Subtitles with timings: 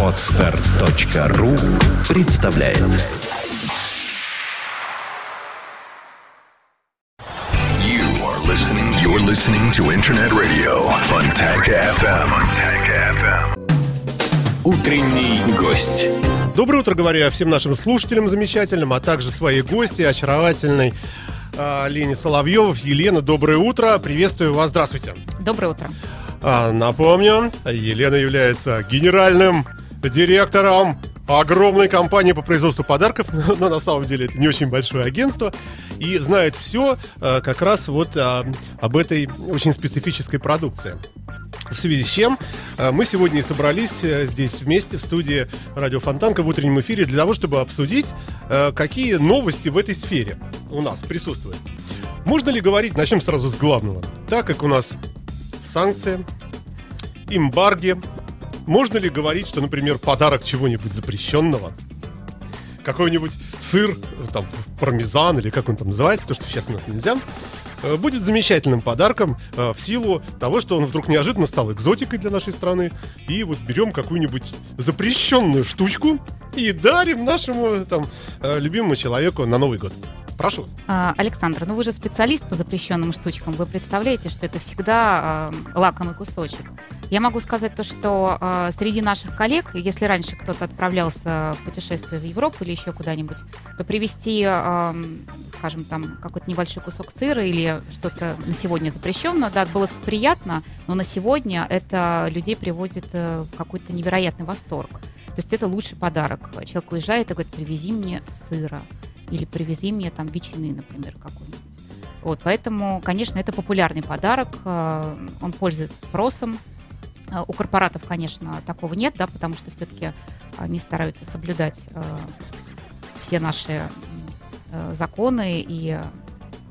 [0.00, 1.56] Отстар.ру
[2.08, 2.78] представляет
[7.82, 8.94] You are listening.
[9.02, 12.28] You're listening to Internet Radio Fontanka FM.
[12.30, 13.58] Fontanka FM.
[14.62, 16.06] Утренний гость.
[16.54, 20.94] Доброе утро, говорю я всем нашим слушателям замечательным, а также своей гости, очаровательной
[21.58, 22.78] а, Лене Соловьевой.
[22.84, 25.14] Елена, доброе утро, приветствую вас, здравствуйте.
[25.40, 25.90] Доброе утро.
[26.46, 29.64] А, напомню, Елена является генеральным
[30.02, 35.54] директором огромной компании по производству подарков, но на самом деле это не очень большое агентство,
[35.98, 38.44] и знает все а, как раз вот а,
[38.78, 40.98] об этой очень специфической продукции.
[41.70, 42.38] В связи с чем
[42.76, 47.06] а, мы сегодня и собрались э, здесь вместе в студии Радио Фонтанка в утреннем эфире
[47.06, 48.08] для того, чтобы обсудить,
[48.74, 50.38] какие новости в этой сфере
[50.70, 51.56] у нас присутствуют.
[52.26, 54.94] Можно ли говорить, начнем сразу с главного, так как у нас
[55.66, 56.24] санкции,
[57.28, 57.96] эмбарги,
[58.66, 61.72] можно ли говорить, что, например, подарок чего-нибудь запрещенного,
[62.82, 63.96] какой-нибудь сыр,
[64.32, 64.46] там,
[64.78, 67.16] пармезан или как он там называется, то, что сейчас у нас нельзя,
[67.82, 72.30] э, будет замечательным подарком э, в силу того, что он вдруг неожиданно стал экзотикой для
[72.30, 72.92] нашей страны.
[73.28, 76.20] И вот берем какую-нибудь запрещенную штучку
[76.54, 78.06] и дарим нашему там
[78.40, 79.92] э, любимому человеку на Новый год.
[80.36, 80.66] Прошу.
[80.86, 83.54] А, Александр, ну вы же специалист по запрещенным штучкам.
[83.54, 86.70] Вы представляете, что это всегда а, лакомый кусочек.
[87.10, 92.20] Я могу сказать то, что а, среди наших коллег, если раньше кто-то отправлялся в путешествие
[92.20, 93.38] в Европу или еще куда-нибудь,
[93.76, 94.94] то привезти, а,
[95.56, 100.94] скажем, там какой-то небольшой кусок сыра или что-то на сегодня запрещенное, да, было приятно, но
[100.94, 105.00] на сегодня это людей приводит э, в какой-то невероятный восторг.
[105.26, 106.50] То есть это лучший подарок.
[106.64, 108.82] Человек уезжает и говорит, привези мне сыра
[109.30, 111.60] или привези мне там ветчины, например, какой-нибудь.
[112.22, 116.58] Вот, поэтому, конечно, это популярный подарок, э, он пользуется спросом.
[117.30, 120.12] Э, У корпоратов, конечно, такого нет, да, потому что все-таки
[120.56, 122.26] они стараются соблюдать э,
[123.22, 123.82] все наши
[124.92, 126.00] законы и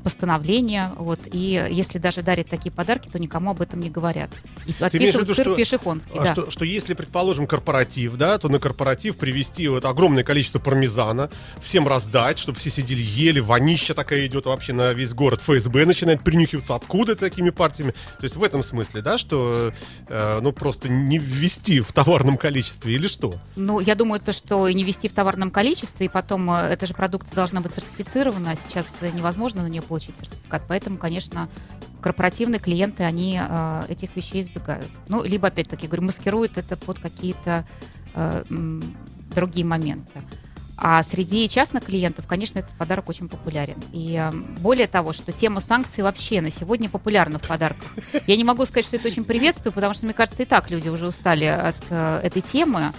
[0.03, 4.30] постановления, вот, и если даже дарят такие подарки, то никому об этом не говорят.
[4.68, 6.31] И подписывают виду, что- пешехонский, А да.
[6.34, 11.30] что, что если, предположим, корпоратив, да, то на корпоратив привезти вот огромное количество пармезана,
[11.62, 15.42] всем раздать, чтобы все сидели, ели, вонища такая идет вообще на весь город.
[15.42, 17.92] ФСБ начинает принюхиваться, откуда такими партиями.
[18.19, 19.72] То есть в этом смысле, да, что
[20.08, 23.36] э, ну просто не ввести в товарном количестве или что?
[23.56, 26.94] Ну, я думаю, то, что не вести в товарном количестве, и потом э, эта же
[26.94, 30.64] продукция должна быть сертифицирована, а сейчас э, невозможно на нее получить сертификат.
[30.68, 31.50] Поэтому, конечно,
[32.02, 34.90] корпоративные клиенты, они э, этих вещей избегают.
[35.08, 37.66] Ну, либо, опять-таки, говорю, маскируют это под какие-то
[38.14, 38.44] э,
[39.34, 40.22] другие моменты.
[40.76, 43.78] А среди частных клиентов, конечно, этот подарок очень популярен.
[43.92, 47.88] И э, более того, что тема санкций вообще на сегодня популярна в подарках.
[48.28, 50.90] Я не могу сказать, что это очень приветствую, потому что, мне кажется, и так люди
[50.90, 52.92] уже устали от э, этой темы.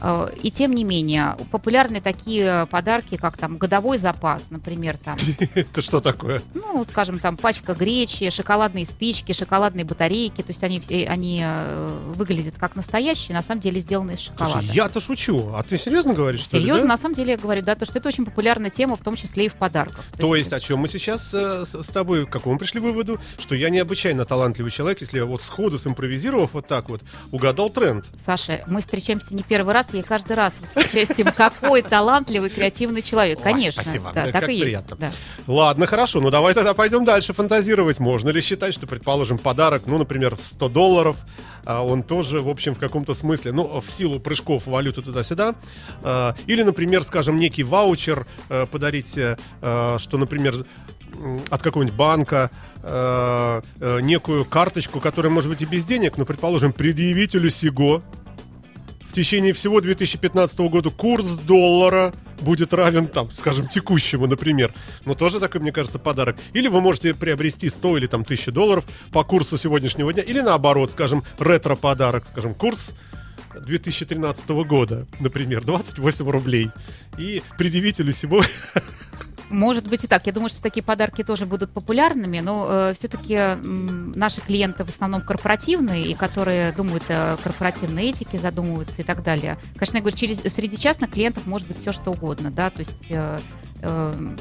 [0.00, 5.16] Э, И тем не менее, популярны такие подарки, как там годовой запас, например, там,
[5.54, 6.42] Это что такое?
[6.54, 10.42] ну, скажем, там пачка гречи, шоколадные спички, шоколадные батарейки.
[10.42, 14.60] То есть они, они э, выглядят как настоящие, на самом деле сделаны из шоколада.
[14.62, 15.52] Слушай, я-то шучу.
[15.54, 16.88] А ты серьезно говоришь, что ли, Серьезно, да?
[16.88, 19.46] на самом деле я говорю, да, то, что это очень популярная тема, в том числе
[19.46, 20.04] и в подарках.
[20.18, 23.54] То есть, о чем мы сейчас э, с, с тобой, к какому пришли выводу, что
[23.54, 28.06] я необычайно талантливый человек, если я вот сходу симпровизировав вот так вот, угадал тренд.
[28.24, 33.40] Саша, мы встречаемся не первый раз, я каждый раз восхищаюсь тем, какой талантливый, креативный человек.
[33.42, 34.12] Конечно, спасибо.
[34.14, 34.84] да, так и есть.
[35.46, 37.98] Ладно, хорошо, ну давай тогда пойдем дальше фантазировать.
[37.98, 41.16] Можно ли считать, что, предположим, подарок, ну, например, в 100 долларов,
[41.64, 45.54] а, он тоже, в общем, в каком-то смысле, ну, в силу прыжков валюты туда-сюда,
[46.02, 49.36] а, или, например, скажем, некий ваучер э, подарить, э,
[49.98, 50.64] что, например,
[51.50, 52.50] от какого-нибудь банка
[52.82, 58.02] э, э, некую карточку, которая может быть и без денег, но, предположим, предъявителю СИГО
[59.10, 64.72] в течение всего 2015 года курс доллара будет равен, там, скажем, текущему, например.
[65.04, 66.36] Но тоже такой, мне кажется, подарок.
[66.52, 70.22] Или вы можете приобрести 100 или там 1000 долларов по курсу сегодняшнего дня.
[70.22, 72.94] Или наоборот, скажем, ретро-подарок, скажем, курс
[73.60, 76.70] 2013 года, например, 28 рублей.
[77.18, 78.44] И предъявителю всего
[79.50, 80.26] Может быть и так.
[80.26, 83.56] Я думаю, что такие подарки тоже будут популярными, но все-таки
[84.16, 89.58] наши клиенты в основном корпоративные, и которые думают о корпоративной этике, задумываются и так далее.
[89.74, 93.06] Конечно, я говорю, через, среди частных клиентов может быть все что угодно, да, то есть
[93.10, 93.38] э,
[93.82, 94.36] э,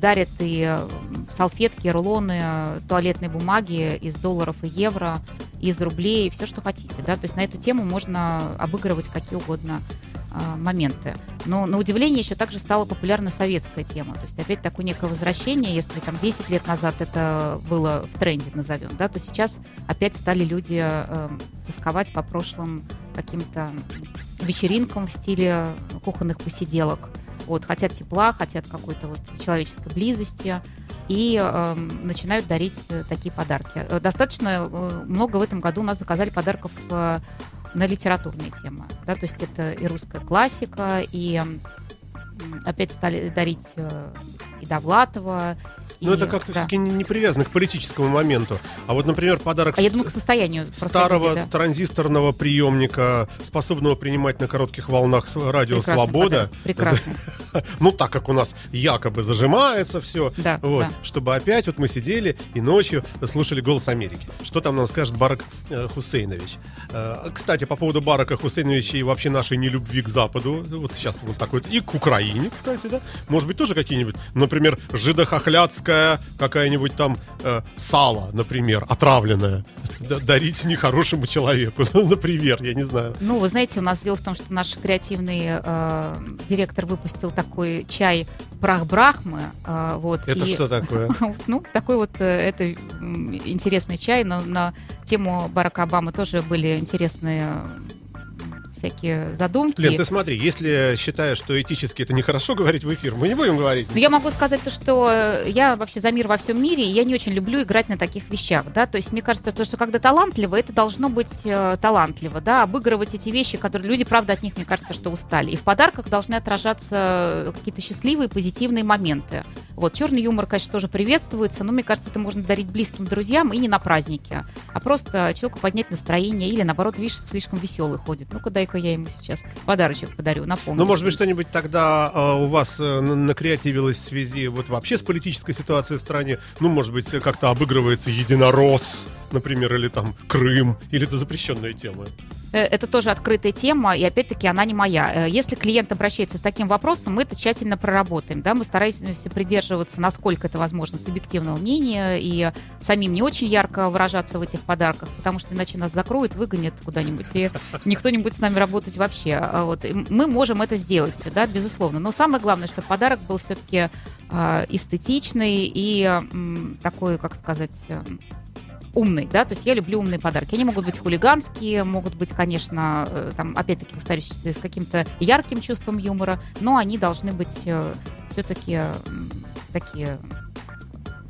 [0.00, 0.86] дарят и э,
[1.30, 5.20] салфетки, рулоны, э, туалетной бумаги из долларов и евро,
[5.60, 9.80] из рублей, все, что хотите, да, то есть на эту тему можно обыгрывать какие угодно
[10.58, 11.14] моменты.
[11.44, 14.14] Но на удивление еще также стала популярна советская тема.
[14.14, 18.50] То есть опять такое некое возвращение, если там 10 лет назад это было в тренде,
[18.54, 21.28] назовем, да, то сейчас опять стали люди э,
[21.66, 22.84] тосковать по прошлым
[23.14, 23.70] каким-то
[24.40, 25.74] вечеринкам в стиле
[26.04, 27.10] кухонных посиделок.
[27.46, 30.62] Вот, хотят тепла, хотят какой-то вот человеческой близости
[31.08, 33.84] и э, начинают дарить э, такие подарки.
[33.88, 37.18] Э, достаточно э, много в этом году у нас заказали подарков э,
[37.74, 38.84] на литературные темы.
[39.06, 41.40] Да, то есть это и русская классика, и
[42.64, 44.12] опять стали дарить э,
[44.62, 45.56] и Довлатова,
[46.02, 46.60] но ну, это как-то да.
[46.60, 48.58] все-таки не привязано к политическому моменту.
[48.88, 49.78] А вот, например, подарок...
[49.78, 50.66] А я думаю, к состоянию.
[50.74, 51.58] Старого людей, да.
[51.58, 56.24] транзисторного приемника, способного принимать на коротких волнах радио Прекрасный «Свобода».
[56.24, 56.50] Подарок.
[56.64, 57.14] Прекрасно.
[57.80, 60.32] Ну, так как у нас якобы зажимается все.
[60.38, 60.90] Да, вот, да.
[61.02, 64.26] Чтобы опять вот мы сидели и ночью слушали «Голос Америки».
[64.42, 66.56] Что там нам скажет Барак э, Хусейнович?
[66.90, 70.64] Э, кстати, по поводу Барака Хусейновича и вообще нашей нелюбви к Западу.
[70.66, 71.62] Вот сейчас вот такой...
[71.68, 73.02] И к Украине, кстати, да?
[73.28, 74.16] Может быть, тоже какие-нибудь,
[74.52, 79.64] например, жидохохлядская какая-нибудь там э, сало, например, отравленное,
[80.00, 83.16] дарить нехорошему человеку, например, я не знаю.
[83.20, 86.16] Ну, вы знаете, у нас дело в том, что наш креативный э,
[86.50, 88.26] директор выпустил такой чай
[88.60, 89.40] прах Брахмы.
[89.66, 91.08] Э, вот, это и, что такое?
[91.46, 94.74] ну, такой вот, э, это интересный чай, но на
[95.06, 97.48] тему Барака Обамы тоже были интересные
[98.82, 99.80] всякие задумки.
[99.80, 103.56] Лен, ты смотри, если считаешь, что этически это нехорошо говорить в эфир, мы не будем
[103.56, 103.88] говорить.
[103.92, 106.90] Но я могу сказать то, что э, я вообще за мир во всем мире, и
[106.90, 109.76] я не очень люблю играть на таких вещах, да, то есть мне кажется, то, что
[109.76, 114.42] когда талантливо, это должно быть э, талантливо, да, обыгрывать эти вещи, которые люди, правда, от
[114.42, 115.52] них, мне кажется, что устали.
[115.52, 119.44] И в подарках должны отражаться какие-то счастливые, позитивные моменты.
[119.74, 123.58] Вот, черный юмор, конечно, тоже приветствуется, но мне кажется, это можно дарить близким друзьям и
[123.58, 128.32] не на празднике, а просто человеку поднять настроение или, наоборот, видишь, слишком веселый ходит.
[128.32, 130.80] Ну-ка, дай-ка я ему сейчас подарочек подарю, напомню.
[130.80, 135.02] Ну, может быть, что-нибудь тогда э, у вас э, накреативилось в связи вот вообще с
[135.02, 136.38] политической ситуацией в стране?
[136.60, 142.06] Ну, может быть, как-то обыгрывается единорос, например, или там Крым, или это запрещенная тема?
[142.52, 145.26] Э, это тоже открытая тема, и опять-таки она не моя.
[145.26, 148.42] Э, если клиент обращается с таким вопросом, мы это тщательно проработаем.
[148.42, 148.54] Да?
[148.54, 154.42] Мы стараемся придерживаться, насколько это возможно, субъективного мнения, и самим не очень ярко выражаться в
[154.42, 157.50] этих подарках, потому что иначе нас закроют, выгонят куда-нибудь, и
[157.84, 159.34] никто не будет с нами работать вообще.
[159.34, 159.84] А вот.
[160.10, 161.98] мы можем это сделать, да, безусловно.
[161.98, 163.88] Но самое главное, чтобы подарок был все-таки
[164.30, 166.20] э, эстетичный и
[166.82, 167.80] такой, как сказать
[168.94, 170.54] умный, да, то есть я люблю умные подарки.
[170.54, 175.98] Они могут быть хулиганские, могут быть, конечно, э, там, опять-таки, повторюсь, с каким-то ярким чувством
[175.98, 177.94] юмора, но они должны быть э,
[178.30, 178.82] все-таки
[179.72, 180.18] такие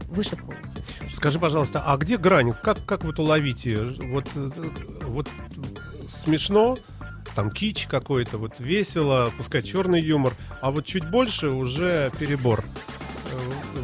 [0.08, 0.78] выше пояса.
[1.12, 2.52] Скажи, пожалуйста, а где грань?
[2.52, 3.76] Как, как вот уловите?
[3.76, 4.50] Вот, э,
[5.06, 5.28] вот
[6.08, 6.76] смешно,
[7.34, 12.64] там кич какой-то, вот весело, пускай черный юмор, а вот чуть больше уже перебор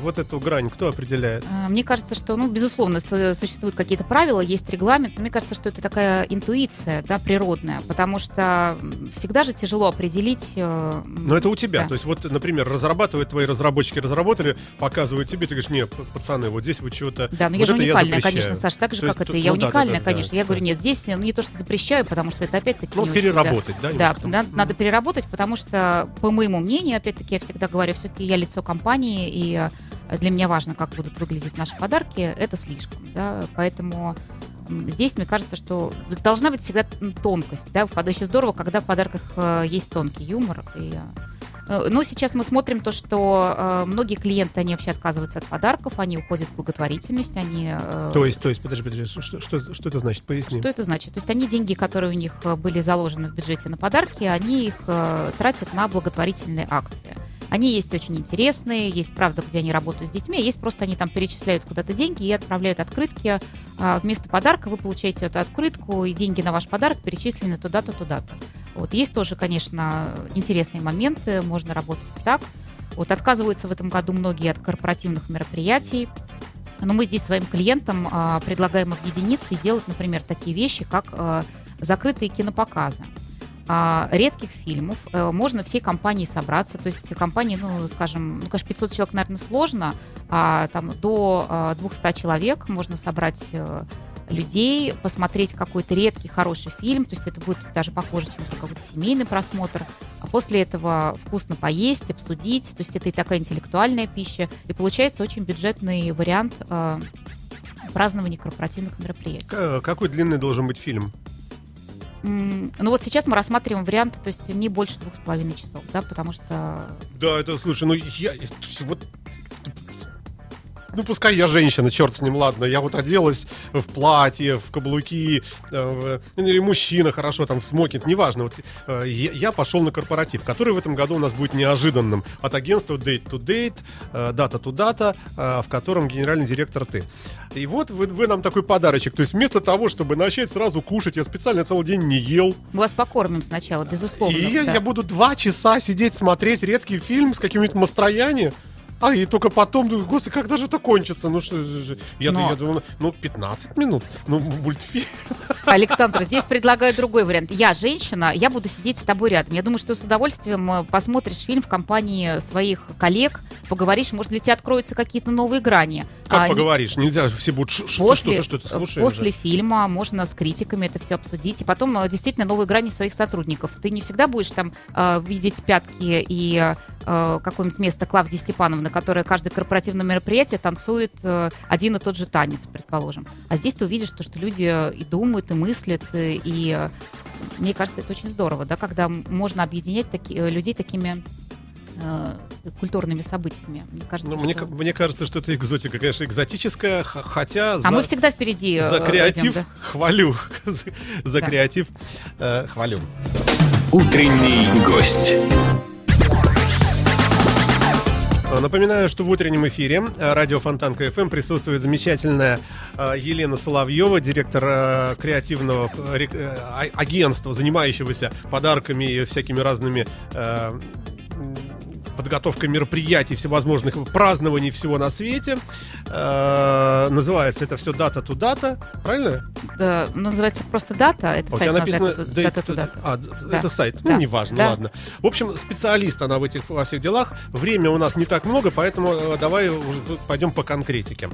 [0.02, 1.44] вот эту грань кто определяет?
[1.50, 5.68] А, мне кажется, что, ну, безусловно, существуют какие-то правила, есть регламент, но мне кажется, что
[5.68, 8.78] это такая интуиция, да, природная, потому что
[9.14, 10.54] всегда же тяжело определить...
[10.56, 11.88] Э, но это у тебя, да.
[11.88, 16.62] то есть вот, например, разрабатывают твои разработчики, разработали, показывают тебе, ты говоришь, нет, пацаны, вот
[16.62, 17.28] здесь вот чего-то...
[17.32, 19.32] Да, но вот я же уникальная, я конечно, Саша, так же, то как есть, и
[19.32, 19.38] ты.
[19.38, 20.30] Я ну, уникальная, да, да, конечно.
[20.30, 20.46] Да, я да.
[20.46, 22.92] говорю, нет, здесь ну, не то, что запрещаю, потому что это опять-таки...
[22.94, 23.92] Ну, переработать, да?
[23.92, 28.36] Да, да, надо переработать, потому что, по моему мнению, опять-таки, я всегда говорю, все-таки я
[28.36, 29.68] лицо компании, и
[30.16, 33.12] для меня важно, как будут выглядеть наши подарки, это слишком.
[33.12, 33.44] Да?
[33.54, 34.16] Поэтому
[34.68, 35.92] здесь, мне кажется, что
[36.24, 36.84] должна быть всегда
[37.22, 37.72] тонкость.
[37.72, 37.82] Да?
[38.06, 40.64] Еще здорово, когда в подарках э, есть тонкий юмор.
[40.76, 40.94] И,
[41.68, 45.98] э, но сейчас мы смотрим то, что э, многие клиенты, они вообще отказываются от подарков,
[45.98, 47.74] они уходят в благотворительность, они...
[48.14, 50.24] То есть, то есть, подожди, подожди, что, что, что это значит?
[50.24, 50.60] Поясни.
[50.60, 51.12] Что это значит?
[51.12, 54.78] То есть они деньги, которые у них были заложены в бюджете на подарки, они их
[55.36, 57.14] тратят на благотворительные акции.
[57.50, 60.96] Они есть очень интересные, есть, правда, где они работают с детьми, а есть просто они
[60.96, 63.40] там перечисляют куда-то деньги и отправляют открытки.
[63.78, 68.34] А, вместо подарка вы получаете эту открытку, и деньги на ваш подарок перечислены туда-то, туда-то.
[68.74, 72.42] Вот есть тоже, конечно, интересные моменты, можно работать так.
[72.96, 76.08] Вот отказываются в этом году многие от корпоративных мероприятий.
[76.80, 81.44] Но мы здесь своим клиентам а, предлагаем объединиться и делать, например, такие вещи, как а,
[81.80, 83.04] закрытые кинопоказы
[83.68, 84.96] а, редких фильмов.
[85.12, 86.78] А, можно всей компании собраться.
[86.78, 89.94] То есть компании, ну, скажем, ну, конечно, 500 человек, наверное, сложно,
[90.28, 93.84] а там до а, 200 человек можно собрать а,
[94.30, 99.24] людей, посмотреть какой-то редкий, хороший фильм, то есть это будет даже похоже, чем какой-то семейный
[99.24, 99.84] просмотр,
[100.20, 105.22] а после этого вкусно поесть, обсудить, то есть это и такая интеллектуальная пища, и получается
[105.22, 107.00] очень бюджетный вариант э,
[107.94, 109.80] празднования корпоративных мероприятий.
[109.80, 111.12] Какой длинный должен быть фильм?
[112.22, 116.02] Ну вот сейчас мы рассматриваем варианты, то есть не больше двух с половиной часов, да,
[116.02, 118.32] потому что Да, это, слушай, ну я...
[118.80, 119.06] Вот
[120.98, 122.64] ну, пускай я женщина, черт с ним, ладно.
[122.64, 128.04] Я вот оделась в платье, в каблуки, э, в- или мужчина, хорошо, там, в смокинг,
[128.04, 128.42] неважно.
[128.42, 128.54] Вот,
[128.88, 132.24] э, я, я пошел на корпоратив, который в этом году у нас будет неожиданным.
[132.40, 133.76] От агентства Date to Date,
[134.12, 137.04] э, Data to Data, э, в котором генеральный директор ты.
[137.54, 139.14] И вот вы, вы нам такой подарочек.
[139.14, 142.56] То есть вместо того, чтобы начать сразу кушать, я специально целый день не ел.
[142.72, 144.36] мы вас покормим сначала, безусловно.
[144.36, 144.74] И я, да.
[144.74, 148.52] я буду два часа сидеть, смотреть редкий фильм с каким-нибудь Мастрояни.
[149.00, 151.28] А, и только потом думаю, господи, когда же это кончится?
[151.28, 155.04] Ну что же, я, Но- я думаю, ну 15 минут, ну мультфильм.
[155.66, 157.50] Александр, здесь предлагаю другой вариант.
[157.50, 159.54] Я женщина, я буду сидеть с тобой рядом.
[159.54, 164.40] Я думаю, что с удовольствием э, посмотришь фильм в компании своих коллег, поговоришь, может, для
[164.40, 166.06] тебя откроются какие-то новые грани.
[166.26, 166.96] Как А, не- поговоришь?
[166.96, 169.02] Нельзя, все будут, «Ш- ш- ты После, что, ты что, ты слушаешь?
[169.04, 171.60] после же?» фильма можно с критиками это все обсудить.
[171.60, 173.72] И потом э, действительно новые грани своих сотрудников.
[173.80, 176.74] Ты не всегда будешь там э, видеть пятки и
[177.08, 182.26] э, какое-нибудь место Клавдии Степановны, которая каждое корпоративное мероприятие танцует э, один и тот же
[182.26, 183.26] танец, предположим.
[183.48, 186.90] А здесь ты увидишь то, что люди и думают, и мыслят, э, и э,
[187.58, 191.22] мне кажется, это очень здорово, да, когда можно объединять таки- э, людей такими
[192.78, 193.84] культурными событиями.
[193.90, 197.78] Мне кажется, Ну, мне, что- ка- мне кажется, что это экзотика, конечно, экзотическая, хотя А
[197.80, 198.80] за, мы всегда впереди.
[198.80, 199.66] за креатив идем, да.
[199.80, 200.36] хвалю.
[200.64, 200.84] За,
[201.24, 201.46] за Да.
[201.46, 201.88] креатив
[202.38, 203.00] э, хвалю.
[203.90, 205.32] Утренний гость.
[208.50, 212.58] А, Напоминаю, что в утреннем эфире э, радио Фонтанка FM присутствует замечательная
[212.96, 220.06] э, Елена Соловьева, директор э, креативного э, а- агентства, занимающегося подарками и всякими разными
[222.18, 225.58] э, м, подготовкой мероприятий, всевозможных празднований всего на свете.
[226.06, 229.44] Э, называется это все дата ту дата, правильно?
[229.78, 231.28] Да, ну, называется просто дата.
[231.28, 232.98] Это А у сайт тебя написано дата to- дата.
[233.02, 233.58] А, Да.
[233.58, 233.96] это сайт.
[234.02, 234.12] Да.
[234.12, 234.70] Ну, неважно, Да.
[234.70, 234.90] ладно.
[235.20, 237.32] В общем, специалист она в этих во всех делах.
[237.52, 241.28] Время у нас не так много, поэтому э, давай уже пойдем по конкретике.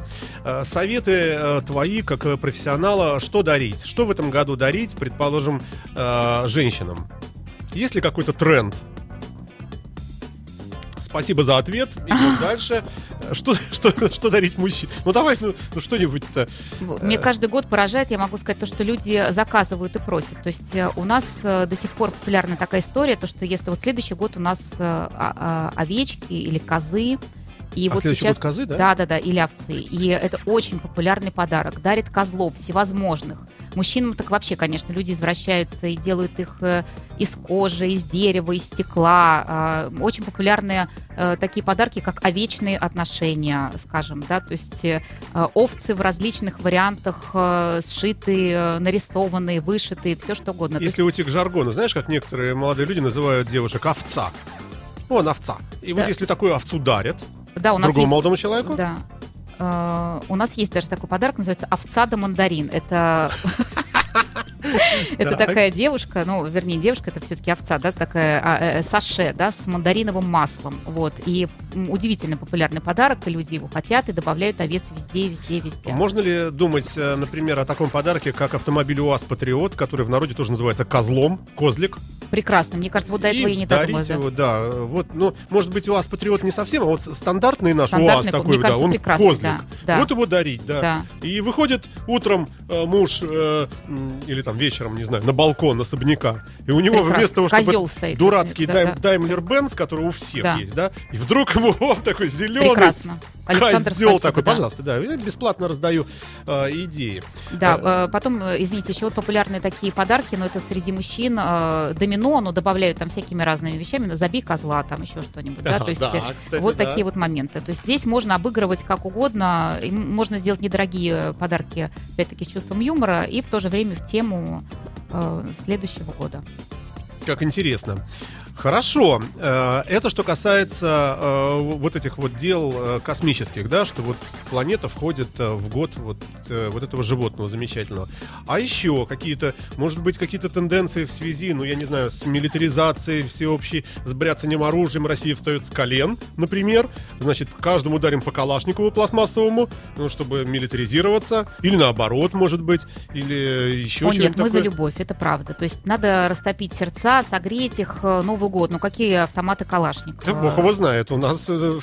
[0.44, 3.84] Э, Советы э, твои, как э, профессионала, что дарить?
[3.84, 5.62] Что в этом году дарить, предположим,
[5.94, 7.06] э, женщинам?
[7.72, 8.74] Есть ли какой-то тренд?
[11.14, 11.90] Спасибо за ответ.
[12.06, 12.82] Идем дальше.
[13.30, 14.90] Что, что, что дарить мужчине?
[15.04, 16.48] Ну давай, ну, ну, что-нибудь-то.
[16.80, 20.42] Мне каждый год поражает, я могу сказать, то, что люди заказывают и просят.
[20.42, 23.70] То есть э, у нас э, до сих пор популярна такая история, то, что если
[23.70, 27.18] вот следующий год у нас э, а- а- овечки или козы,
[27.74, 28.38] и А вот сейчас...
[28.38, 28.76] козы, да?
[28.76, 29.72] Да, да, да, или овцы.
[29.72, 31.80] И это очень популярный подарок.
[31.82, 33.38] Дарит козлов всевозможных.
[33.74, 36.84] Мужчинам так вообще, конечно, люди извращаются и делают их э,
[37.18, 39.44] из кожи, из дерева, из стекла.
[39.46, 45.02] А, Очень популярные э, такие подарки, как овечные отношения, скажем, да, то есть э,
[45.54, 47.34] овцы в различных вариантах
[47.84, 50.78] сшитые, нарисованные, вышитые, все что угодно.
[50.78, 54.30] То есть Если уйти к жаргону, знаешь, как некоторые молодые люди называют девушек овца.
[55.08, 55.56] Вон овца.
[55.82, 56.08] И вот Да.
[56.08, 57.16] если такую овцу дарят
[57.56, 58.96] да, у нас другому есть- молодому человеку, Да.
[59.58, 62.68] Э, У нас есть даже такой подарок, называется овца да мандарин.
[62.72, 63.30] Это
[65.18, 65.46] это Так.
[65.46, 69.66] такая девушка, ну, вернее, девушка, это все-таки овца, да, такая а, э, саше, да, с
[69.66, 71.14] мандариновым маслом, вот.
[71.26, 75.92] И удивительно популярный подарок, и люди его хотят, и добавляют овец везде, везде, везде.
[75.92, 80.34] можно ли думать, э, например, о таком подарке, как автомобиль УАЗ Патриот, который в народе
[80.34, 81.98] тоже называется козлом, козлик,
[82.34, 82.78] Прекрасно.
[82.78, 84.08] Мне кажется, вот до этого и я не дарить додумалась.
[84.08, 84.68] его, да.
[84.68, 88.48] Вот, ну, может быть, УАЗ Патриот не совсем, а вот стандартный наш УАЗ Стандартный, такой,
[88.48, 89.42] мне да, кажется, он козлик.
[89.42, 89.98] да, да.
[90.00, 90.80] Вот его дарить, да.
[90.80, 91.26] Да.
[91.26, 93.66] И выходит утром э, муж э,
[94.26, 97.16] или там вечером, не знаю, на балкон особняка, и у него Прекрасно.
[97.18, 98.18] вместо того, чтобы Козел стоит.
[98.18, 99.00] дурацкий Да, Дайм- да.
[99.00, 100.56] Даймлер Бенц, который у всех Да.
[100.56, 103.18] есть, да, и вдруг ему о, такой зеленый Прекрасно.
[103.46, 104.50] Александр, козел спасибо, такой, да.
[104.52, 106.06] пожалуйста, да, я бесплатно раздаю
[106.46, 107.22] э, идеи.
[107.52, 111.94] Да, э, потом, э, извините, еще вот популярные такие подарки, но это среди мужчин э,
[111.98, 115.84] домино, но добавляют там всякими разными вещами, ну, забей козла, там еще что-нибудь, да, Да,
[115.84, 116.86] то есть да, э, кстати, вот да.
[116.86, 117.60] такие вот моменты.
[117.60, 123.24] То есть здесь можно обыгрывать как угодно, можно сделать недорогие подарки, опять-таки, с чувством юмора
[123.24, 124.43] и в то же время в тему
[125.10, 126.42] э, следующего года.
[127.26, 128.06] Как интересно.
[128.56, 129.22] Хорошо.
[129.36, 134.16] Э, Это что касается э, вот этих вот дел э, космических, да, что вот
[134.48, 136.16] планета входит в год вот,
[136.48, 138.08] вот этого животного замечательного.
[138.46, 143.22] А еще какие-то, может быть, какие-то тенденции в связи, ну, я не знаю, с милитаризацией
[143.26, 146.88] всеобщей, с бряцанием оружием Россия встает с колен, например.
[147.20, 151.46] Значит, каждому дарим по Калашникову пластмассовому, ну, чтобы милитаризироваться.
[151.62, 152.82] Или наоборот, может быть.
[153.12, 154.70] Или еще О нет, мы за такое.
[154.70, 155.54] любовь, это правда.
[155.54, 158.70] То есть надо растопить сердца, согреть их, э, Новый год.
[158.70, 160.22] Ну какие автоматы Калашникова?
[160.24, 161.80] Да бог его знает, у нас э,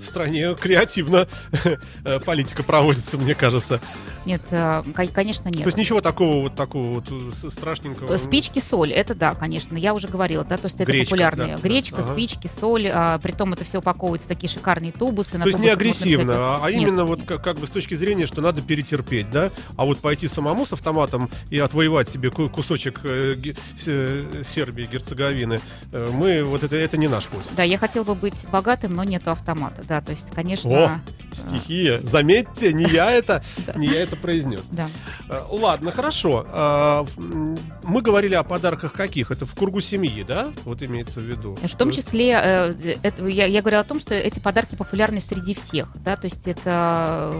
[0.00, 1.28] в стране креативно
[2.04, 3.80] э, политика проводится, мне кажется.
[4.26, 5.62] Нет, э, конечно, нет.
[5.62, 8.16] То есть ничего такого вот такого вот страшненького.
[8.16, 9.76] Спички, соль, это да, конечно.
[9.76, 11.56] Я уже говорила, да, то есть это Гречка, популярные.
[11.56, 12.12] да, Гречка, да, ага.
[12.12, 12.88] спички, соль.
[12.88, 15.38] А, притом это все упаковывается в такие шикарные тубусы.
[15.38, 18.26] То есть не агрессивно, а, а Нет, именно вот как, как бы с точки зрения,
[18.26, 19.50] что надо перетерпеть, да?
[19.76, 23.36] А вот пойти самому с автоматом и отвоевать себе ку- кусочек э,
[23.86, 25.60] э, Сербии, Герцеговины,
[25.92, 27.44] э, мы вот это это не наш путь.
[27.56, 29.82] Да, я хотела бы быть богатым, но нету автомата.
[29.90, 30.70] Да, то есть, конечно...
[30.70, 31.00] О,
[31.32, 31.98] стихия.
[32.00, 33.42] Заметьте, не я это,
[33.74, 34.62] не я это произнес.
[34.70, 34.88] Да.
[35.28, 36.46] Э, Ладно, хорошо.
[36.52, 39.32] А, м, Мы говорили о подарках каких?
[39.32, 40.52] Это в кругу семьи, да?
[40.64, 41.56] Вот имеется в виду.
[41.60, 45.20] В том Что- числе, э, это- я, я говорила о том, что эти подарки популярны
[45.20, 47.34] среди всех, да, то есть это,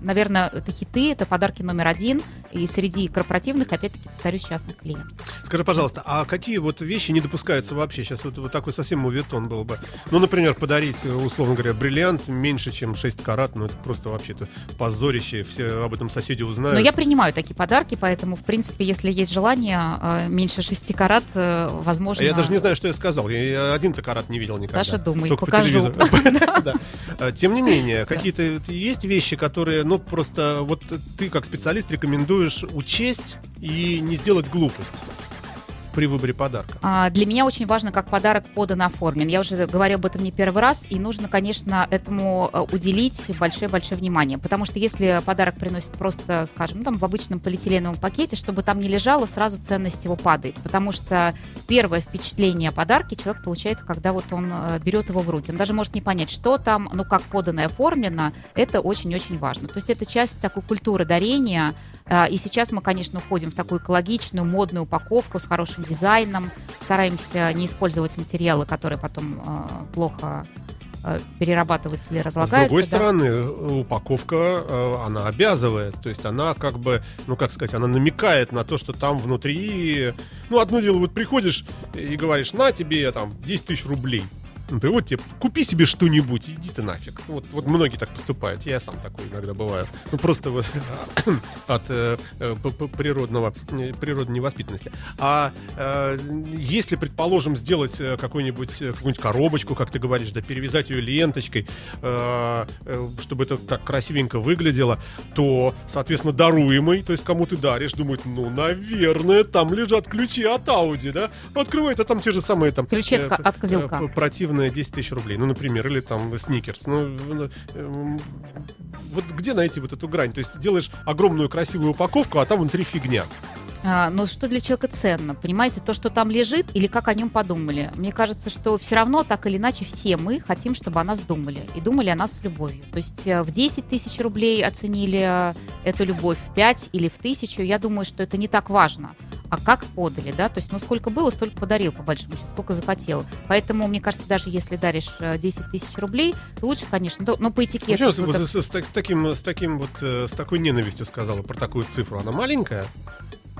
[0.00, 5.12] наверное, это хиты, это подарки номер один, и среди корпоративных, опять-таки, повторюсь, частных клиентов.
[5.46, 8.04] Скажи, пожалуйста, а какие вот вещи не допускаются вообще?
[8.04, 9.78] Сейчас вот, вот такой совсем мувитон был бы.
[10.10, 11.08] Ну, например, подарить, э,
[11.42, 14.46] условно говоря, бриллиант меньше, чем 6 карат, ну, это просто вообще-то
[14.78, 16.78] позорище, все об этом соседи узнают.
[16.78, 21.24] Но я принимаю такие подарки, поэтому, в принципе, если есть желание, э, меньше 6 карат,
[21.34, 22.22] э, возможно...
[22.22, 23.28] А я даже не знаю, что я сказал.
[23.28, 24.78] Я, один-то карат не видел никогда.
[24.78, 25.92] Даша, думай, Только по покажу.
[27.18, 30.82] А, Тем не менее, какие-то есть вещи, которые, ну, просто вот
[31.18, 34.92] ты как специалист рекомендуешь учесть и не сделать глупость
[35.92, 36.78] при выборе подарка.
[36.82, 39.28] А, Для меня очень важно, как подарок подан оформлен.
[39.28, 43.98] Я уже говорю об этом не первый раз, и нужно, конечно, этому э, уделить большое-большое
[43.98, 44.38] внимание.
[44.38, 48.88] Потому что если подарок приносит просто, скажем, там в обычном полиэтиленовом пакете, чтобы там не
[48.88, 50.56] лежало, сразу ценность его падает.
[50.62, 51.34] Потому что
[51.68, 55.50] первое впечатление о подарке человек получает, когда вот он э, берет его в руки.
[55.50, 59.68] Он даже может не понять, что там, ну как подано и оформлено, это очень-очень важно.
[59.68, 61.74] То есть это часть такой культуры дарения,
[62.30, 66.50] И сейчас мы, конечно, уходим в такую экологичную, модную упаковку с хорошим дизайном.
[66.82, 70.44] Стараемся не использовать материалы, которые потом а, плохо
[71.04, 72.68] а, перерабатываются или С разлагаются.
[72.68, 72.88] другой да.
[72.88, 73.46] стороны,
[73.80, 75.94] упаковка, она обязывает.
[76.02, 80.12] То есть она как бы, ну как сказать, она намекает на то, что там внутри...
[80.50, 84.24] Ну, одно дело, вот приходишь и говоришь, на тебе там 10 тысяч рублей.
[84.72, 87.20] Например, вот тебе, купи себе что-нибудь, иди ты нафиг.
[87.28, 89.86] Вот, вот многие так поступают, я сам такой иногда бываю.
[90.10, 90.66] Ну, просто вот
[91.66, 92.56] от э, э,
[92.96, 94.92] природного, э, природной невоспитанности.
[95.18, 96.18] А э,
[96.52, 101.68] если, предположим, сделать э, какую-нибудь, какую-нибудь коробочку, как ты говоришь, да, перевязать ее ленточкой,
[102.00, 102.66] э,
[103.20, 104.98] чтобы это так красивенько выглядело,
[105.34, 110.68] то, соответственно, даруемый, то есть кому ты даришь, думает, ну, наверное, там лежат ключи от
[110.68, 111.30] Audi, да?
[111.54, 112.86] Открывает, а там те же самые там...
[112.86, 113.96] Ключи от от козелка.
[114.04, 116.86] э, противные 10 тысяч рублей, ну, например, или там сникерс.
[116.86, 118.16] Ну, э, э,
[119.12, 120.32] вот где найти вот эту грань?
[120.32, 123.24] То есть ты делаешь огромную красивую упаковку, а там внутри фигня.
[123.84, 125.34] А, но что для человека ценно?
[125.34, 127.90] Понимаете, то, что там лежит, или как о нем подумали?
[127.96, 131.60] Мне кажется, что все равно, так или иначе, все мы хотим, чтобы о нас думали.
[131.74, 132.84] И думали о нас с любовью.
[132.92, 137.18] То есть э, в 10 тысяч рублей оценили э, эту любовь, в 5 или в
[137.18, 139.10] тысячу, я думаю, что это не так важно.
[139.52, 140.48] А как подали, да?
[140.48, 143.22] То есть, ну, сколько было, столько подарил, по большому счету, сколько захотел.
[143.48, 147.50] Поэтому, мне кажется, даже если даришь э, 10 тысяч рублей, то лучше, конечно, то- но
[147.52, 147.92] по этикету.
[147.92, 151.04] Почему с, вот с- с так- с таким, с таким вот, э, с такой ненавистью
[151.04, 152.18] сказала про такую цифру?
[152.20, 152.86] Она маленькая?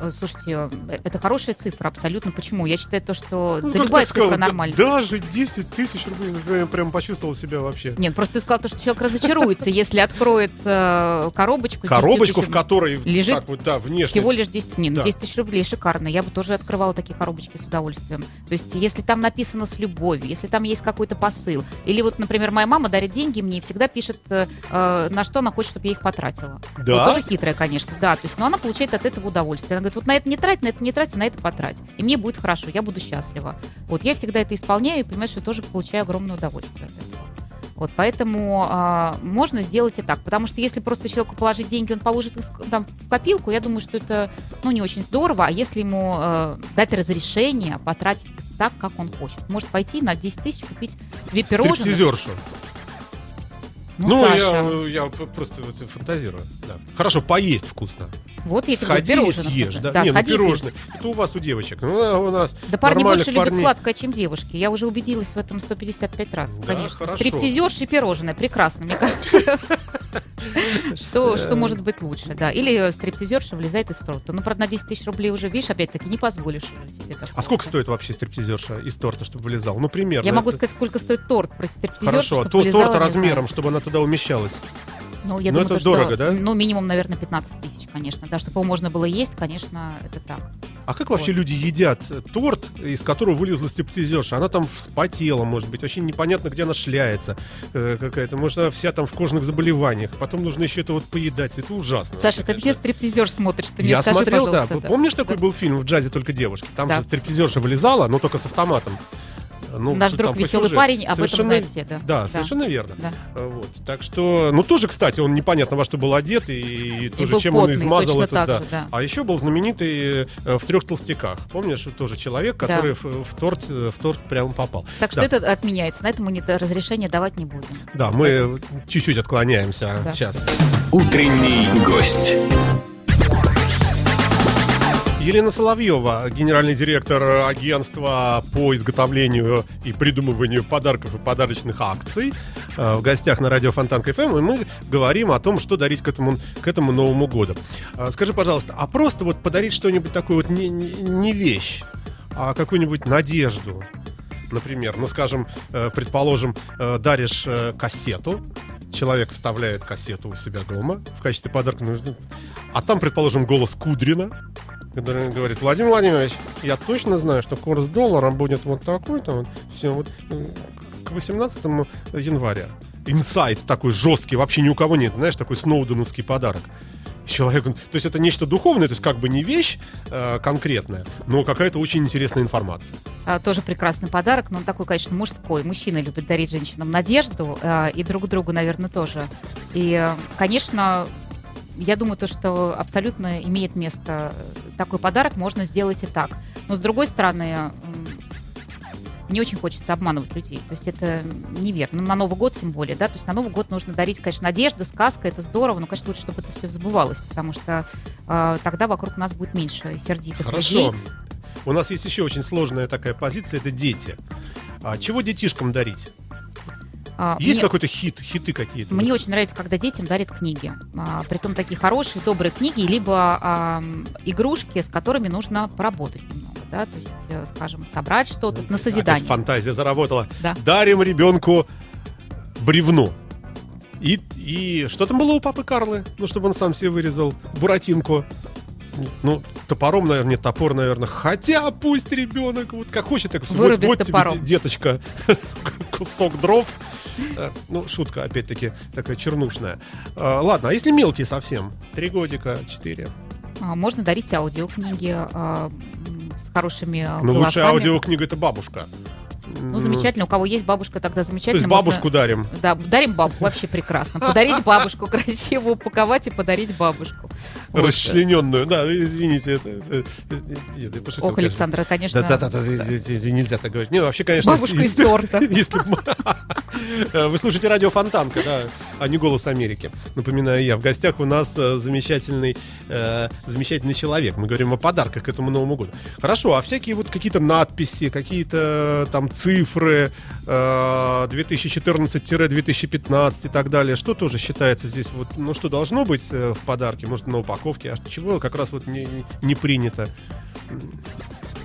[0.00, 2.32] Э, Слушайте, э, это хорошая цифра, абсолютно.
[2.32, 2.66] Почему?
[2.66, 4.76] Я считаю то, что Ну, да любая цифра Да- нормальная.
[4.76, 7.94] Даже 10 тысяч рублей, ну, я прям почувствовал себя вообще.
[7.98, 11.86] Нет, просто ты сказал, то, что человек разочаруется, если откроет э, коробочку.
[11.86, 14.06] с 10 Коробочку, в которой лежит так вот, да, внешне.
[14.06, 15.02] Всего лишь 10, не, ну, Да.
[15.02, 16.08] 10 тысяч рублей, шикарно.
[16.08, 18.22] Я бы тоже открывала такие коробочки с удовольствием.
[18.48, 21.64] То есть, если там написано с любовью, если там есть какой-то посыл.
[21.84, 24.46] Или вот, например, моя мама дарит деньги мне и всегда пишет, э,
[25.10, 26.60] на что она хочет, чтобы я их потратила.
[26.78, 27.04] Да?
[27.06, 28.14] Вот тоже хитрая, конечно, да.
[28.16, 29.76] То есть, но она получает от этого удовольствие.
[29.76, 31.76] Она говорит, вот на это не трать, на это не трать, а на это потрать.
[31.96, 33.56] И мне будет хорошо, я буду счастлива.
[33.88, 37.26] Вот я всегда это исполняю и понимаю, что тоже получаю огромное удовольствие от этого.
[37.74, 40.20] Вот, поэтому а, можно сделать и так.
[40.20, 43.60] Потому что если просто человеку положить деньги, он положит их в, там, в копилку, я
[43.60, 44.30] думаю, что это
[44.62, 45.46] ну, не очень здорово.
[45.46, 49.48] А если ему э, дать разрешение потратить так, как он хочет.
[49.48, 50.96] Может пойти на 10 тысяч купить
[51.28, 51.74] себе пирожное.
[51.74, 52.30] Стриптизерша.
[53.98, 56.42] Ну, Ну, Саша, я, я просто вот фантазирую.
[56.66, 56.78] Да.
[56.96, 58.08] Хорошо, поесть вкусно.
[58.44, 59.92] вот говорю, Сходи и съешь, например.
[59.92, 60.02] да?
[60.02, 60.38] Не, ну сходи съешь.
[60.40, 60.74] пирожные.
[60.94, 61.78] Это у вас, у девочек.
[61.82, 63.60] Ну, а у нас Да парни больше любят парней.
[63.60, 64.56] сладкое, чем девушки.
[64.56, 66.96] Я уже убедилась в этом 155 раз, Да, конечно.
[66.96, 67.22] хорошо.
[67.24, 68.34] И пирожное.
[68.34, 69.58] Прекрасно, мне кажется.
[70.94, 72.50] Что, что может быть лучше, да.
[72.50, 74.32] Или стриптизерша влезает из торта.
[74.32, 77.30] Ну, правда, на 10 тысяч рублей уже, видишь, опять-таки не позволишь уже себе такого.
[77.34, 79.78] А сколько стоит вообще стриптизерша из торта, чтобы вылезал?
[79.78, 80.26] Ну, примерно.
[80.26, 84.00] Я могу сказать, сколько стоит торт про стриптизершу, Хорошо, влезало, торт размером, чтобы она туда
[84.00, 84.52] умещалась.
[85.24, 86.32] Ну, я Ну, думаю, это то, что, дорого, да?
[86.32, 88.26] Ну, минимум, наверное, 15 тысяч, конечно.
[88.28, 90.40] Да, чтобы его можно было есть, конечно, это так.
[90.84, 91.36] А как вообще Вот.
[91.38, 92.00] люди едят
[92.32, 94.36] торт, из которого вылезла стриптизерша?
[94.38, 97.36] Она там вспотела, может быть, вообще непонятно, где она шляется
[97.72, 98.36] э, какая-то.
[98.36, 100.10] Может, она вся там в кожных заболеваниях.
[100.18, 101.56] Потом нужно еще это вот поедать.
[101.56, 102.18] Это ужасно.
[102.18, 102.80] Саша, вообще, ты где конечно.
[102.80, 103.68] стриптизер смотришь?
[103.76, 104.62] Ты мне Я скажи, смотрел, да.
[104.62, 106.66] пожалуйста, Помнишь, такой был фильм в джазе только девушки?
[106.74, 106.96] Там Да.
[106.96, 108.98] же стриптизерша вылезала, но только с автоматом.
[109.78, 110.76] Ну, Наш друг веселый сюжету.
[110.76, 111.98] парень, об этом Совершенно- знают все, да.
[112.06, 112.28] Да, Да.
[112.28, 112.94] совершенно верно.
[112.98, 113.12] Да.
[113.36, 113.68] Э, Вот.
[113.86, 117.54] Так что, ну тоже, кстати, он непонятно во что был одет и, тоже был чем
[117.56, 118.34] он потный, измазал точно это.
[118.34, 118.58] так да.
[118.58, 118.86] же, да.
[118.90, 120.26] А еще был знаменитый э,
[120.58, 121.38] в трех толстяках.
[121.50, 122.66] Помнишь, тоже человек, Да.
[122.66, 124.84] который в, в торт, э, в торт прямо попал.
[125.00, 125.26] Так что Да.
[125.36, 126.02] это отменяется.
[126.02, 127.64] На это мы не, разрешение давать не будем.
[127.94, 128.58] Да, мы
[128.88, 130.12] чуть-чуть отклоняемся Да.
[130.12, 130.44] сейчас.
[130.92, 132.34] Утренний гость.
[135.22, 142.32] Елена Соловьева, генеральный директор агентства по изготовлению и придумыванию подарков и подарочных акций,
[142.76, 146.08] э, в гостях на радио Фонтан КФМ, и мы говорим о том, что дарить к
[146.08, 147.54] этому, к этому Новому году.
[147.96, 151.84] А, Скажи, пожалуйста, а просто вот подарить что-нибудь такое вот не, не- вещь,
[152.34, 153.80] а какую-нибудь надежду,
[154.50, 158.40] например, ну, скажем, э, предположим, э, даришь э, кассету,
[158.92, 161.96] человек вставляет кассету у себя дома в качестве подарка, ну,
[162.74, 164.51] а там, предположим, голос Кудрина,
[164.94, 169.92] который говорит, Владимир Владимирович, я точно знаю, что курс доллара будет вот такой-то, вот, все,
[169.92, 170.46] вот м,
[171.04, 171.64] к 18
[172.14, 172.66] января.
[173.06, 176.62] Инсайт такой жесткий, вообще ни у кого нет, знаешь, такой сноуденовский подарок.
[177.24, 179.78] Человек, то есть это нечто духовное, то есть как бы не вещь
[180.10, 182.96] э, конкретная, но какая-то очень интересная информация.
[183.24, 185.62] А, тоже прекрасный подарок, но он такой, конечно, мужской.
[185.62, 189.28] Мужчины любят дарить женщинам надежду, а, и друг другу, наверное, тоже.
[189.72, 191.06] И, э, конечно,
[191.76, 196.30] я думаю, то, что абсолютно имеет место э, такой подарок, можно сделать и так.
[196.68, 197.72] Но, с другой стороны,
[199.32, 200.58] не очень хочется обманывать людей.
[200.58, 202.02] То есть это неверно.
[202.02, 203.08] Ну, на Новый год тем более, да.
[203.08, 206.22] То есть на Новый год нужно дарить, конечно, надежда, сказка, это здорово, но, конечно, лучше,
[206.22, 207.86] чтобы это все сбывалось, потому что
[208.28, 210.90] э, тогда вокруг нас будет меньше сердитых людей.
[210.90, 210.94] Хорошо.
[211.64, 214.16] У нас есть еще очень сложная такая позиция, это дети.
[214.82, 216.10] А чего детишкам дарить?
[217.18, 218.94] А, Есть мне- какой-то хит, хиты какие-то?
[218.94, 220.72] Мне очень нравится, когда детям дарят книги.
[220.96, 223.82] А, притом такие хорошие, добрые книги, либо
[224.24, 226.60] игрушки, с которыми нужно поработать немного.
[226.70, 226.86] Да?
[226.86, 229.26] То есть, э, скажем, собрать что-то на Опять созидание.
[229.26, 230.26] фантазия заработала.
[230.40, 230.56] Да.
[230.64, 231.66] Дарим ребенку
[232.60, 233.12] бревно.
[234.00, 236.02] И, и что там было у папы Карлы?
[236.18, 237.34] Ну, чтобы он сам себе вырезал.
[237.60, 238.24] Буратинку.
[239.22, 241.06] Ну, топором, наверное, нет, топор, наверное.
[241.08, 244.38] Хотя пусть ребенок вот как хочет, так вот, Вырубит вот тебе, топором.
[244.38, 245.00] де- деточка,
[245.90, 246.66] кусок дров.
[247.36, 249.78] Э, Ну, шутка, опять-таки, такая чернушная.
[250.16, 251.72] Э, Ладно, а если мелкие совсем?
[251.94, 253.08] Три годика, четыре.
[253.60, 258.86] А, Можно дарить аудиокниги м, с хорошими Ну, лучшая аудиокнига это бабушка.
[259.44, 260.24] Ну, замечательно.
[260.24, 261.56] У кого есть бабушка, тогда То замечательно.
[261.58, 262.46] есть Можно- бабушку дарим.
[262.62, 264.20] Да, дарим бабку, вообще прекрасно.
[264.20, 267.30] Подарить бабушку красиво упаковать и подарить бабушку.
[267.70, 267.84] Вот.
[267.86, 269.54] Расчлененную, да, извините.
[269.54, 269.96] Это, это-
[270.30, 271.38] это- я пошутил, Ох.
[271.38, 272.22] Александра, конечно.
[272.22, 273.90] Да, да, да, да, нельзя так говорить.
[273.90, 275.38] Не, ну, вообще, конечно, Бабушка если- из торта.
[275.40, 276.02] Если б-
[277.12, 278.62] вы слушаете радио Фонтанка, да,
[278.98, 279.90] а не голос Америки.
[280.14, 280.76] Напоминаю я.
[280.76, 282.56] В гостях у нас э, замечательный,
[282.88, 284.36] э, замечательный человек.
[284.36, 285.90] Мы говорим о подарках к этому Новому году.
[286.20, 290.12] Хорошо, а всякие вот какие-то надписи, какие-то там цифры
[290.46, 293.96] э, 2014-2015 и так далее.
[293.96, 297.92] Что тоже считается здесь вот, ну что должно быть э, в подарке, может на упаковке,
[297.92, 300.08] а чего как раз вот не, не принято.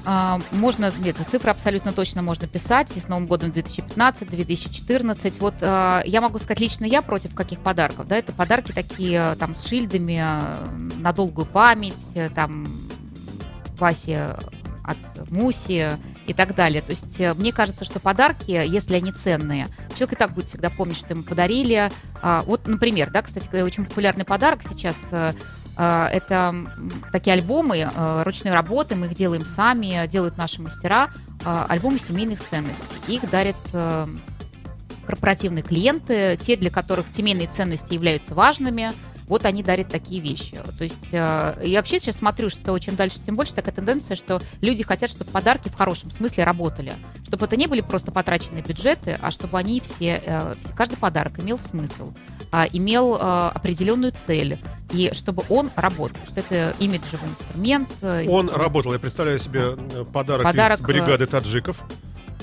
[0.10, 2.96] А, можно, нет, цифры абсолютно точно можно писать.
[2.96, 5.42] И с Новым годом 2015, 2014.
[5.42, 8.08] Вот а, я могу сказать, лично я против каких подарков.
[8.08, 10.66] Да, это подарки такие там с шильдами э,
[11.00, 12.66] на долгую память, э, там
[13.78, 14.38] Васе
[14.88, 16.82] от Муси и так далее.
[16.82, 20.70] То есть э, мне кажется, что подарки, если они ценные, человек и так будет всегда
[20.70, 21.92] помнить, что ему подарили.
[22.22, 25.34] А, вот, например, да, кстати, э, очень популярный подарок сейчас э, э,
[25.84, 31.10] это м, такие альбомы э, ручной работы, мы их делаем сами, делают наши мастера,
[31.46, 32.86] э, альбомы семейных ценностей.
[33.08, 34.08] Их дарят э,
[35.06, 38.94] корпоративные клиенты, те, для которых семейные ценности являются важными,
[39.28, 40.62] вот они дарят такие вещи.
[40.78, 44.42] То есть э, я вообще сейчас смотрю, что чем дальше, тем больше такая тенденция, что
[44.62, 46.94] люди хотят, чтобы подарки в хорошем смысле работали.
[47.26, 51.40] Чтобы это не были просто потраченные бюджеты, а чтобы они все, э, все- каждый подарок
[51.40, 52.14] имел смысл,
[52.52, 53.20] а, имел э,
[53.54, 54.60] определенную цель,
[54.92, 57.90] и чтобы он работал, что это имиджевый инструмент.
[58.02, 58.58] э, Он инструмент.
[58.58, 61.84] работал, я представляю себе э, подарок, Подарок, из бригады таджиков.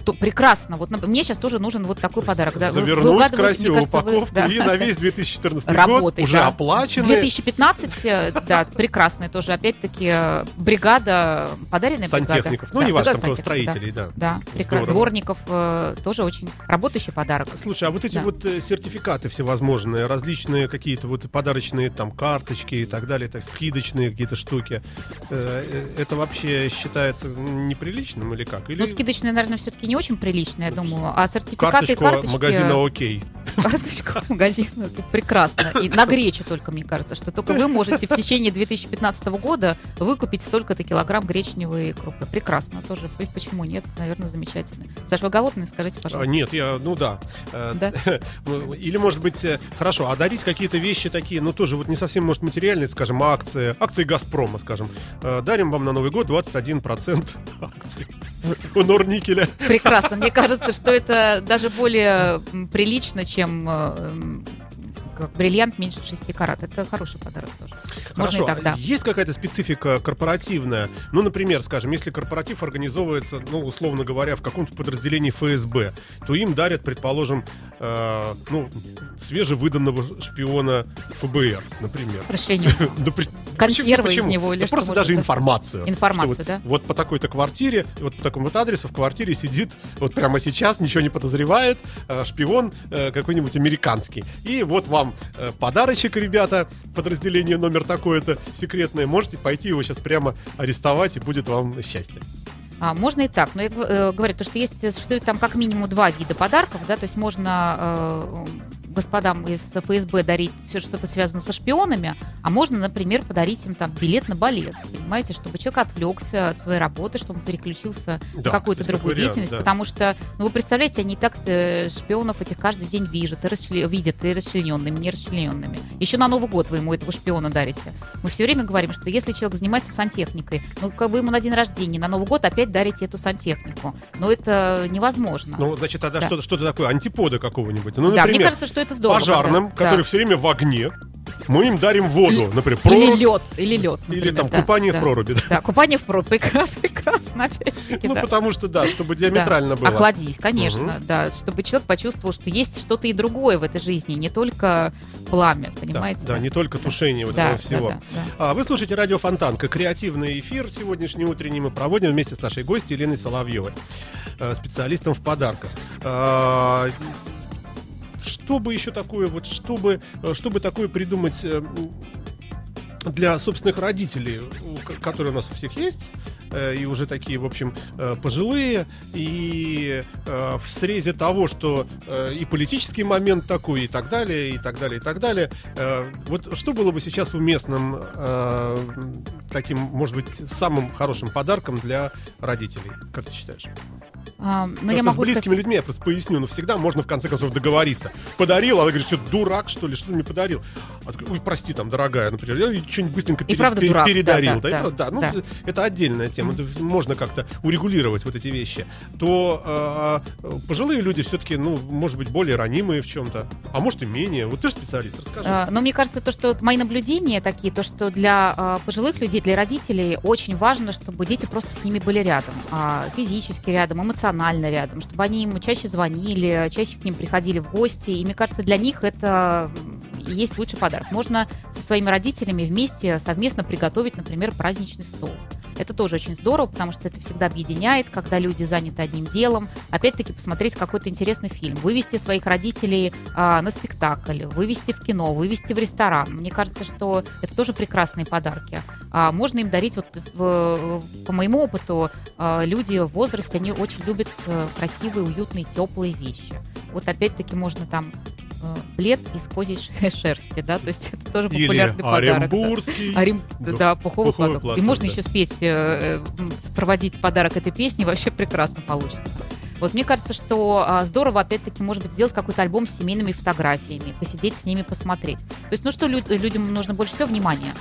[0.05, 0.77] То прекрасно.
[0.77, 2.59] Вот мне сейчас тоже нужен вот такой подарок.
[2.59, 2.71] Да.
[2.71, 4.47] Вы- вы Завернуть красивую кажется, вы- упаковку да.
[4.47, 6.47] и на весь 2014 год Работать, уже да.
[6.49, 7.07] оплачены.
[7.07, 12.27] 2015, э, да, прекрасная тоже, опять-таки, э, бригада, подаренная бригада.
[12.35, 12.75] Сантехников.
[12.75, 14.09] Ну, Да, там кого сантехников, строителей, да.
[14.17, 14.77] Да, прекрасно.
[14.85, 14.93] Здорово.
[14.93, 17.49] Дворников э, тоже очень работающий подарок.
[17.61, 18.23] Слушай, а вот эти Да.
[18.23, 24.37] вот сертификаты всевозможные, различные какие-то вот подарочные там карточки и так далее, так, скидочные какие-то
[24.37, 24.83] штуки,
[25.31, 28.69] э, это вообще считается неприличным или как?
[28.71, 31.13] Или Ну, скидочная, наверное, все-таки не очень приличная, я думаю.
[31.15, 32.33] А сертификаты и карточку карточки...
[32.33, 33.23] магазина «Окей».
[33.63, 34.85] Карточка магазина.
[34.85, 35.73] Это прекрасно.
[35.83, 40.43] И на гречу только, мне кажется, что только вы можете в течение 2015 года выкупить
[40.43, 42.27] столько-то килограмм гречневой крупы.
[42.27, 43.11] Прекрасно тоже.
[43.33, 43.85] Почему нет?
[43.99, 44.87] Наверное, замечательно.
[45.09, 45.67] Саш, вы голодные?
[45.67, 46.31] Скажите, А, пожалуйста.
[46.31, 47.19] Нет, я, ну да.
[47.53, 47.93] Э, Да?
[48.47, 51.97] ну, Или, может быть, э, хорошо, а дарить какие-то вещи такие, ну тоже вот не
[51.97, 54.89] совсем, может, материальные, скажем, акции, акции «Газпрома», скажем.
[55.23, 57.25] Э, Дарим вам на Новый год 21%
[57.61, 58.07] акций
[58.75, 59.49] у Норникеля.
[59.67, 60.17] Прекрасно.
[60.17, 62.41] Мне кажется, что это даже более
[62.73, 64.45] прилично, чем э, м,
[65.15, 66.63] как бриллиант меньше 6 карат.
[66.63, 67.75] Это хороший подарок тоже.
[68.17, 68.75] Можно Хорошо, и так, да.
[68.75, 70.89] а есть какая-то специфика корпоративная?
[71.13, 75.95] Ну, например, скажем, если корпоратив организовывается, ну, условно говоря, в каком-то подразделении ФСБ,
[76.27, 77.45] то им дарят, предположим,
[77.81, 78.69] э, ну,
[79.19, 82.23] свежевыданного шпиона ФБР, например.
[82.29, 82.71] Расширение.
[83.17, 85.89] При- Консервы из него или что Просто даже информацию.
[85.89, 86.61] Информацию, да?
[86.65, 90.41] вот, вот по такой-то квартире, вот по такому вот адресу в квартире сидит вот прямо
[90.41, 94.25] сейчас, ничего не подозревает, э, шпион э, какой-нибудь американский.
[94.45, 95.04] И вот вам
[95.37, 99.07] э, подарочек, ребята, подразделение номер такое-то секретное.
[99.07, 102.23] Можете пойти его сейчас прямо арестовать, и будет вам счастье.
[102.81, 105.89] А, можно и так, но я э, говорю, то, что есть, существует там как минимум
[105.89, 108.47] два вида подарков, да, то есть можно э,
[108.95, 113.91] господам из ФСБ дарить все что-то связано со шпионами, а можно, например, подарить им там
[113.91, 118.59] билет на балет, понимаете, чтобы человек отвлекся от своей работы, чтобы он переключился Да, на
[118.59, 119.59] какую-то другую вариант, деятельность, да.
[119.59, 123.87] потому что, ну, вы представляете, они так э, шпионов этих каждый день видят, и расчле-
[123.89, 125.79] видят и расчлененными, и нерасчлененными.
[126.01, 127.93] Еще на Новый год вы ему этого шпиона дарите.
[128.23, 131.55] Мы все время говорим, что если человек занимается сантехникой, ну, как вы ему на день
[131.55, 133.95] рождения, на Новый год опять дарите эту сантехнику.
[134.19, 135.57] Но это невозможно.
[135.59, 136.27] Ну, значит, тогда Да.
[136.27, 137.97] что-то, что-то такое, антипода какого-нибудь.
[137.97, 139.19] Ну, да, например, мне кажется, что это здорово.
[139.19, 140.05] пожарным, да, которые да.
[140.05, 140.91] все время в огне,
[141.49, 144.01] мы им дарим воду, например, Или прорубь, лед, или лед.
[144.09, 144.99] или например, там да, купание да.
[144.99, 145.33] в проруби.
[145.35, 145.41] да.
[145.51, 146.29] Да, купание в проруби.
[146.81, 148.21] Прекрасно, опять-таки, Ну, да.
[148.23, 149.21] потому что, да, чтобы Да.
[149.23, 149.89] диаметрально было.
[149.89, 154.31] Охладить, конечно, да, чтобы человек почувствовал, что есть что-то и другое в этой жизни, не
[154.31, 154.93] только
[155.29, 156.21] пламя, Да, понимаете?
[156.27, 157.89] да, не только тушение вот Да, этого всего.
[157.89, 158.21] да, да,
[158.51, 159.69] А, Вы слушаете радио Фонтанка.
[159.69, 163.73] Креативный эфир сегодняшний утренний мы проводим вместе с нашей гостьей Еленой Соловьевой,
[164.39, 165.71] э, специалистом в подарках.
[168.25, 171.63] А, Что бы еще такое, вот чтобы, э, чтобы такое придумать э,
[173.07, 174.41] для собственных родителей,
[175.01, 176.11] которые у нас у всех есть,
[176.51, 177.75] э, и уже такие, в общем,
[178.23, 181.87] пожилые, и в срезе того, что
[182.33, 185.51] и политический момент такой, и так далее, и так далее, и так далее.
[186.27, 188.03] Вот что было бы сейчас уместным
[189.51, 192.91] таким, может быть, самым хорошим подарком для родителей?
[193.13, 193.67] Как ты считаешь?
[194.39, 197.07] А, Потому я могу с близкими сказать- людьми я просто поясню, но всегда можно в
[197.07, 198.11] конце концов договориться.
[198.37, 200.63] Подарил, она говорит, что дурак, что ли, что ты мне подарил?
[201.07, 204.61] А такой, ой, прости, там, дорогая, например, я что-нибудь быстренько пере- правда пере- дурак, передарил.
[204.61, 205.33] да, да, да, правда, да, ну, да.
[205.67, 208.87] это отдельная тема, это можно как-то урегулировать вот эти вещи.
[209.19, 214.07] То э, пожилые люди все-таки, ну, может быть, более ранимые в чем-то, а может и
[214.07, 214.47] менее.
[214.47, 215.49] Вот ты же специалист, расскажи.
[215.49, 219.41] А, Но мне кажется, то, что мои наблюдения такие, то, что для а, пожилых людей,
[219.41, 224.14] для родителей очень важно, чтобы дети просто с ними были рядом, а, физически рядом, эмоционально
[224.71, 228.11] рядом, чтобы они им чаще звонили, чаще к ним приходили в гости.
[228.11, 229.71] И мне кажется, для них это
[230.19, 231.11] есть лучший подарок.
[231.11, 235.31] Можно со своими родителями вместе совместно приготовить, например, праздничный стол.
[235.79, 239.69] Это тоже очень здорово, потому что это всегда объединяет, когда люди заняты одним делом.
[239.91, 245.73] Опять-таки посмотреть какой-то интересный фильм, вывести своих родителей а, на спектакль, вывести в кино, вывести
[245.73, 246.29] в ресторан.
[246.35, 248.83] Мне кажется, что это тоже прекрасные подарки.
[249.11, 254.03] А, можно им дарить, вот в- по моему опыту, а, люди в возрасте, они очень
[254.05, 256.55] любят э, красивые, уютные, теплые вещи.
[256.93, 258.13] Вот опять-таки можно там
[258.97, 259.79] плед из козьей
[260.11, 262.25] шерсти, да, то есть это тоже Или популярный подарок.
[262.25, 262.37] да.
[262.57, 263.15] Оренбургский.
[263.15, 264.63] Арим- Да, да, пуховый, пуховый платок.
[264.63, 265.11] платок, И можно да.
[265.13, 269.43] еще спеть, э, э, сопроводить подарок этой песни, вообще прекрасно получится.
[269.81, 274.15] Вот мне кажется, что а, здорово, опять-таки, может быть, сделать какой-то альбом с семейными фотографиями,
[274.19, 275.39] посидеть с ними, посмотреть.
[275.39, 277.27] То есть, ну что лю- людям нужно больше всего?
[277.29, 277.75] Внимание.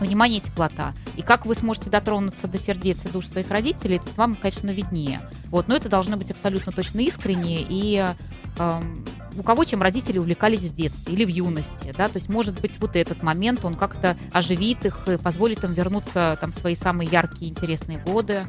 [0.00, 0.92] Внимание и теплота.
[1.16, 4.70] И как вы сможете дотронуться до сердец и душ своих родителей, то есть вам, конечно,
[4.70, 5.20] виднее.
[5.50, 8.04] Вот, но это должно быть абсолютно точно искренне и
[8.58, 9.04] эм,
[9.40, 12.78] у кого чем родители увлекались в детстве или в юности, да, то есть может быть
[12.78, 17.50] вот этот момент, он как-то оживит их, позволит им вернуться там в свои самые яркие
[17.50, 18.46] интересные годы.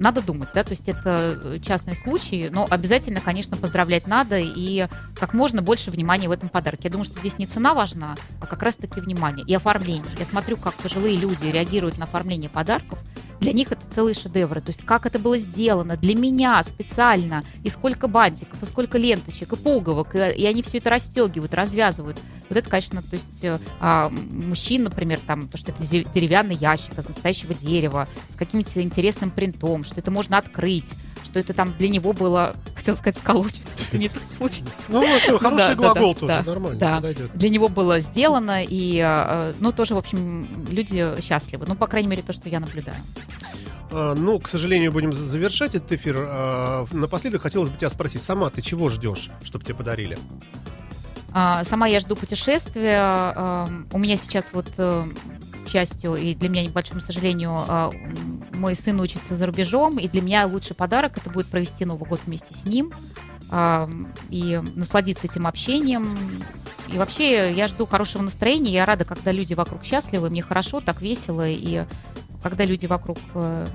[0.00, 5.34] Надо думать, да, то есть это частный случай, но обязательно, конечно, поздравлять надо и как
[5.34, 6.84] можно больше внимания в этом подарке.
[6.84, 10.10] Я думаю, что здесь не цена важна, а как раз-таки внимание и оформление.
[10.18, 12.98] Я смотрю, как пожилые люди реагируют на оформление подарков,
[13.40, 14.62] для них это целые шедевры.
[14.62, 19.52] То есть как это было сделано для меня специально, и сколько бантиков, и сколько ленточек,
[19.52, 22.18] и пуговок, и, и они все это расстегивают, развязывают.
[22.50, 26.98] Вот это, конечно, то есть э, а, мужчин, например, там, то, что это деревянный ящик
[26.98, 31.88] из настоящего дерева, с каким-нибудь интересным принтом, что это можно открыть, что это там для
[31.88, 34.64] него было, хотел сказать, сколочено, это не тот случай.
[34.88, 35.06] Ну,
[35.38, 37.00] хороший глагол тоже, нормально,
[37.34, 41.66] для него было сделано, и, э, ну, тоже, в общем, люди счастливы.
[41.68, 42.98] Ну, по крайней мере, то, что я наблюдаю.
[43.92, 46.16] А, ну, к сожалению, будем завершать этот эфир.
[46.18, 50.18] А, напоследок хотелось бы тебя спросить, сама ты чего ждешь, чтобы тебе подарили?
[51.32, 53.66] А, сама я жду путешествия.
[53.92, 55.04] У меня сейчас вот э,
[55.64, 57.92] к счастью, и для меня, к большому сожалению,
[58.54, 62.20] мой сын учится за рубежом, и для меня лучший подарок это будет провести Новый год
[62.26, 62.92] вместе с ним
[64.30, 66.44] и насладиться этим общением.
[66.92, 71.00] И вообще я жду хорошего настроения, я рада, когда люди вокруг счастливы, мне хорошо, так
[71.00, 71.84] весело, и
[72.42, 73.66] когда люди вокруг э,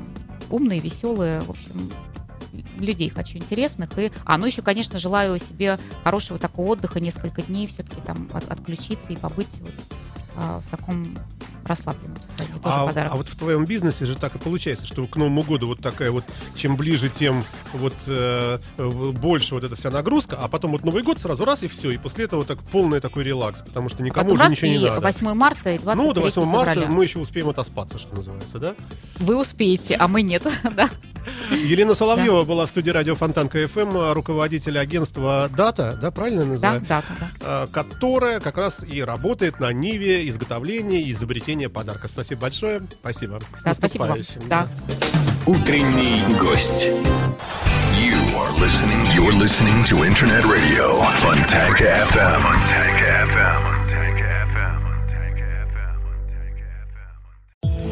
[0.49, 1.91] умные, веселые, в общем,
[2.77, 3.97] людей хочу интересных.
[3.97, 8.49] И, а, ну еще, конечно, желаю себе хорошего такого отдыха, несколько дней все-таки там от,
[8.51, 9.73] отключиться и побыть вот,
[10.37, 11.17] а, в таком
[11.67, 12.59] расслабленном состоянии.
[12.59, 13.11] Тоже а, подарок.
[13.13, 16.11] а вот в твоем бизнесе же так и получается, что к Новому году вот такая
[16.11, 21.03] вот, чем ближе, тем вот э, больше вот эта вся нагрузка, а потом вот Новый
[21.03, 24.31] год сразу раз и все, и после этого так полный такой релакс, потому что никому
[24.31, 25.01] а уже ничего не надо.
[25.01, 28.75] 8 марта и 23 Ну, до 8 марта мы еще успеем отоспаться, что называется, да?
[29.19, 30.43] Вы успеете, а мы нет,
[30.75, 30.89] да.
[31.51, 32.45] Елена Соловьева да.
[32.45, 36.81] была в студии радио Фонтан КФМ, руководитель агентства Дата, да, правильно называю?
[36.81, 37.29] Да, Дата, да.
[37.41, 42.07] А, которая как раз и работает на ниве изготовления и изобретения подарка.
[42.07, 42.81] Спасибо большое.
[42.99, 43.39] Спасибо.
[43.55, 44.19] С да, спасибо вам.
[44.47, 44.67] Да.
[45.45, 46.87] Утренний гость.
[47.95, 52.41] You are listening, you're listening to Internet Radio, Fontanka FM.
[52.41, 53.74] Fontanka FM.